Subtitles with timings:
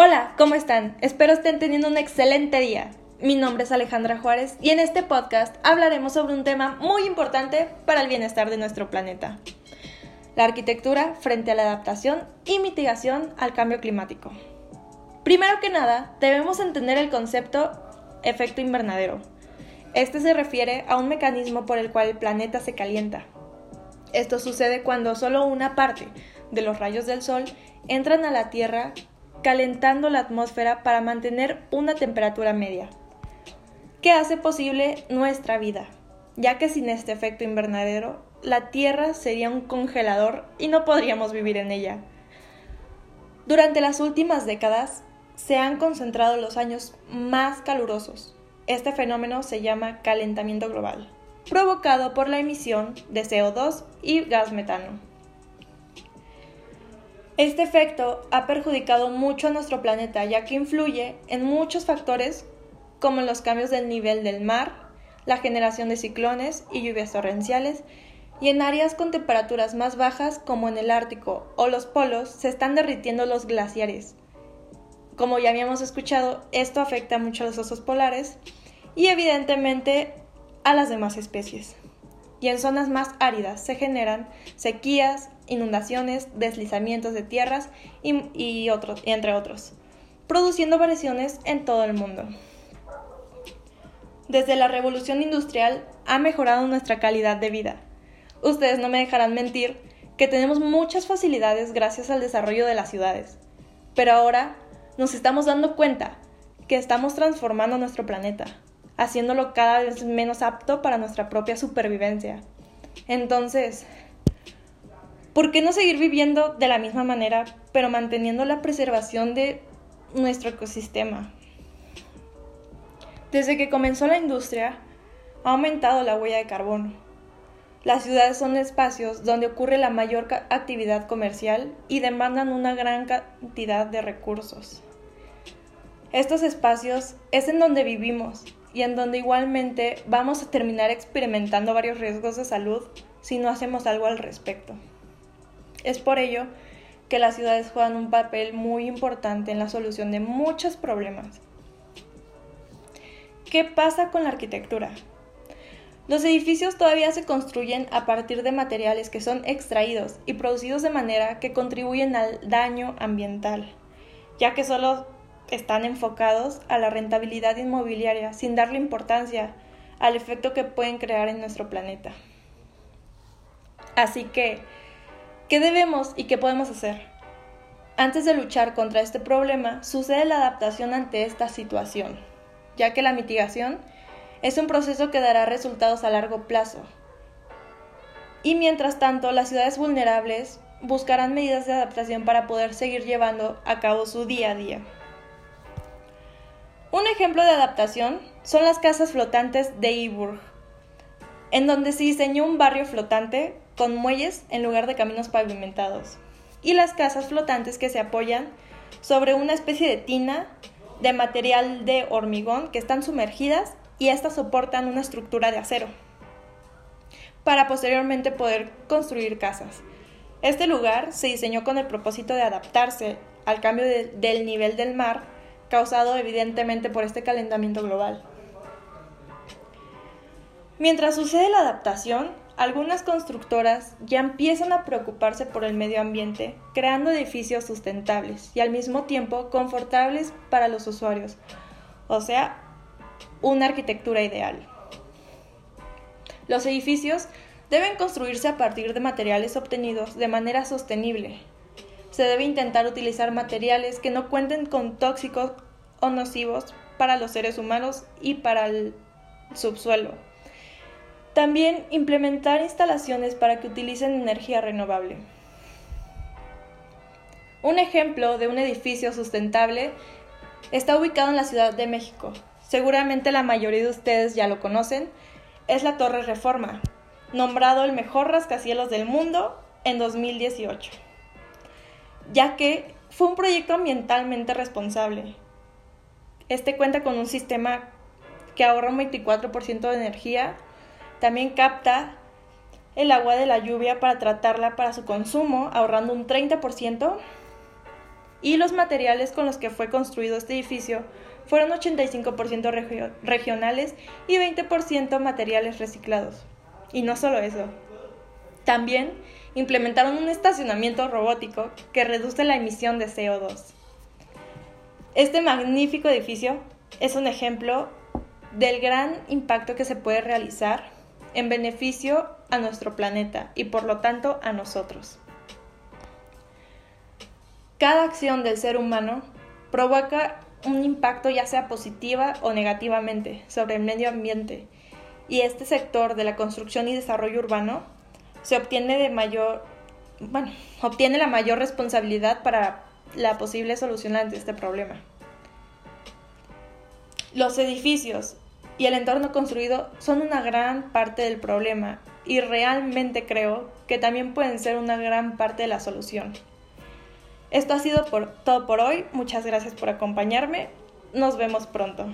[0.00, 0.96] Hola, ¿cómo están?
[1.00, 2.92] Espero estén teniendo un excelente día.
[3.20, 7.68] Mi nombre es Alejandra Juárez y en este podcast hablaremos sobre un tema muy importante
[7.84, 9.40] para el bienestar de nuestro planeta.
[10.36, 14.30] La arquitectura frente a la adaptación y mitigación al cambio climático.
[15.24, 17.72] Primero que nada, debemos entender el concepto
[18.22, 19.18] efecto invernadero.
[19.94, 23.24] Este se refiere a un mecanismo por el cual el planeta se calienta.
[24.12, 26.06] Esto sucede cuando solo una parte
[26.52, 27.46] de los rayos del Sol
[27.88, 28.94] entran a la Tierra
[29.42, 32.88] calentando la atmósfera para mantener una temperatura media,
[34.02, 35.86] que hace posible nuestra vida,
[36.36, 41.56] ya que sin este efecto invernadero, la Tierra sería un congelador y no podríamos vivir
[41.56, 41.98] en ella.
[43.46, 45.02] Durante las últimas décadas
[45.34, 48.36] se han concentrado los años más calurosos.
[48.66, 51.10] Este fenómeno se llama calentamiento global,
[51.48, 55.07] provocado por la emisión de CO2 y gas metano.
[57.38, 62.44] Este efecto ha perjudicado mucho a nuestro planeta ya que influye en muchos factores
[62.98, 64.88] como los cambios del nivel del mar,
[65.24, 67.84] la generación de ciclones y lluvias torrenciales,
[68.40, 72.48] y en áreas con temperaturas más bajas como en el Ártico o los polos se
[72.48, 74.16] están derritiendo los glaciares.
[75.14, 78.36] Como ya habíamos escuchado, esto afecta mucho a los osos polares
[78.96, 80.12] y evidentemente
[80.64, 81.76] a las demás especies.
[82.40, 87.68] Y en zonas más áridas se generan sequías, inundaciones, deslizamientos de tierras
[88.02, 89.72] y, otros, entre otros,
[90.26, 92.28] produciendo variaciones en todo el mundo.
[94.28, 97.76] Desde la revolución industrial ha mejorado nuestra calidad de vida.
[98.42, 99.78] Ustedes no me dejarán mentir
[100.16, 103.38] que tenemos muchas facilidades gracias al desarrollo de las ciudades,
[103.94, 104.56] pero ahora
[104.98, 106.18] nos estamos dando cuenta
[106.68, 108.44] que estamos transformando nuestro planeta,
[108.98, 112.40] haciéndolo cada vez menos apto para nuestra propia supervivencia.
[113.06, 113.86] Entonces,
[115.38, 119.62] ¿Por qué no seguir viviendo de la misma manera, pero manteniendo la preservación de
[120.12, 121.32] nuestro ecosistema?
[123.30, 124.80] Desde que comenzó la industria,
[125.44, 126.92] ha aumentado la huella de carbono.
[127.84, 133.86] Las ciudades son espacios donde ocurre la mayor actividad comercial y demandan una gran cantidad
[133.86, 134.82] de recursos.
[136.10, 138.44] Estos espacios es en donde vivimos
[138.78, 142.84] y en donde igualmente vamos a terminar experimentando varios riesgos de salud
[143.22, 144.74] si no hacemos algo al respecto.
[145.82, 146.44] Es por ello
[147.08, 151.40] que las ciudades juegan un papel muy importante en la solución de muchos problemas.
[153.50, 154.90] ¿Qué pasa con la arquitectura?
[156.06, 160.90] Los edificios todavía se construyen a partir de materiales que son extraídos y producidos de
[160.90, 163.74] manera que contribuyen al daño ambiental,
[164.38, 165.17] ya que solo
[165.50, 169.54] están enfocados a la rentabilidad inmobiliaria sin darle importancia
[169.98, 172.12] al efecto que pueden crear en nuestro planeta.
[173.96, 174.60] Así que,
[175.48, 177.00] ¿Qué debemos y qué podemos hacer?
[177.96, 182.18] Antes de luchar contra este problema, sucede la adaptación ante esta situación,
[182.76, 183.78] ya que la mitigación
[184.42, 186.80] es un proceso que dará resultados a largo plazo.
[188.42, 193.80] Y mientras tanto, las ciudades vulnerables buscarán medidas de adaptación para poder seguir llevando a
[193.80, 194.80] cabo su día a día.
[196.90, 200.40] Un ejemplo de adaptación son las casas flotantes de Iburg,
[201.50, 206.16] en donde se diseñó un barrio flotante con muelles en lugar de caminos pavimentados,
[206.62, 208.48] y las casas flotantes que se apoyan
[209.02, 210.46] sobre una especie de tina
[211.02, 215.88] de material de hormigón que están sumergidas y estas soportan una estructura de acero
[217.44, 219.82] para posteriormente poder construir casas.
[220.40, 225.37] Este lugar se diseñó con el propósito de adaptarse al cambio del nivel del mar
[225.68, 228.22] causado evidentemente por este calentamiento global.
[230.78, 237.10] Mientras sucede la adaptación, algunas constructoras ya empiezan a preocuparse por el medio ambiente, creando
[237.10, 241.36] edificios sustentables y al mismo tiempo confortables para los usuarios,
[242.08, 242.60] o sea,
[243.42, 244.68] una arquitectura ideal.
[246.48, 247.28] Los edificios
[247.70, 251.38] deben construirse a partir de materiales obtenidos de manera sostenible.
[252.18, 255.52] Se debe intentar utilizar materiales que no cuenten con tóxicos
[256.00, 258.92] o nocivos para los seres humanos y para el
[259.54, 260.10] subsuelo
[261.38, 265.18] también implementar instalaciones para que utilicen energía renovable.
[267.62, 269.92] Un ejemplo de un edificio sustentable
[270.72, 272.32] está ubicado en la Ciudad de México.
[272.66, 275.08] Seguramente la mayoría de ustedes ya lo conocen.
[275.68, 276.82] Es la Torre Reforma,
[277.32, 280.90] nombrado el mejor rascacielos del mundo en 2018,
[282.32, 285.34] ya que fue un proyecto ambientalmente responsable.
[286.48, 287.88] Este cuenta con un sistema
[288.54, 290.56] que ahorra un 24% de energía
[291.20, 292.16] también capta
[292.96, 297.18] el agua de la lluvia para tratarla para su consumo, ahorrando un 30%.
[298.40, 301.02] y los materiales con los que fue construido este edificio
[301.46, 303.94] fueron 85% regionales
[304.28, 306.44] y 20% materiales reciclados.
[306.92, 307.64] Y no solo eso,
[308.64, 309.12] también
[309.54, 313.64] implementaron un estacionamiento robótico que reduce la emisión de CO2.
[315.14, 316.58] Este magnífico edificio
[317.00, 317.88] es un ejemplo
[318.52, 320.90] del gran impacto que se puede realizar
[321.34, 325.18] en beneficio a nuestro planeta y por lo tanto a nosotros.
[327.78, 329.22] Cada acción del ser humano
[329.70, 334.66] provoca un impacto ya sea positiva o negativamente sobre el medio ambiente
[335.28, 337.82] y este sector de la construcción y desarrollo urbano
[338.42, 339.62] se obtiene de mayor
[340.20, 340.50] bueno,
[340.82, 344.96] obtiene la mayor responsabilidad para la posible solución ante este problema.
[347.34, 348.36] Los edificios
[348.78, 354.34] y el entorno construido son una gran parte del problema y realmente creo que también
[354.34, 356.34] pueden ser una gran parte de la solución.
[357.50, 359.06] Esto ha sido por, todo por hoy.
[359.12, 360.68] Muchas gracias por acompañarme.
[361.14, 362.06] Nos vemos pronto.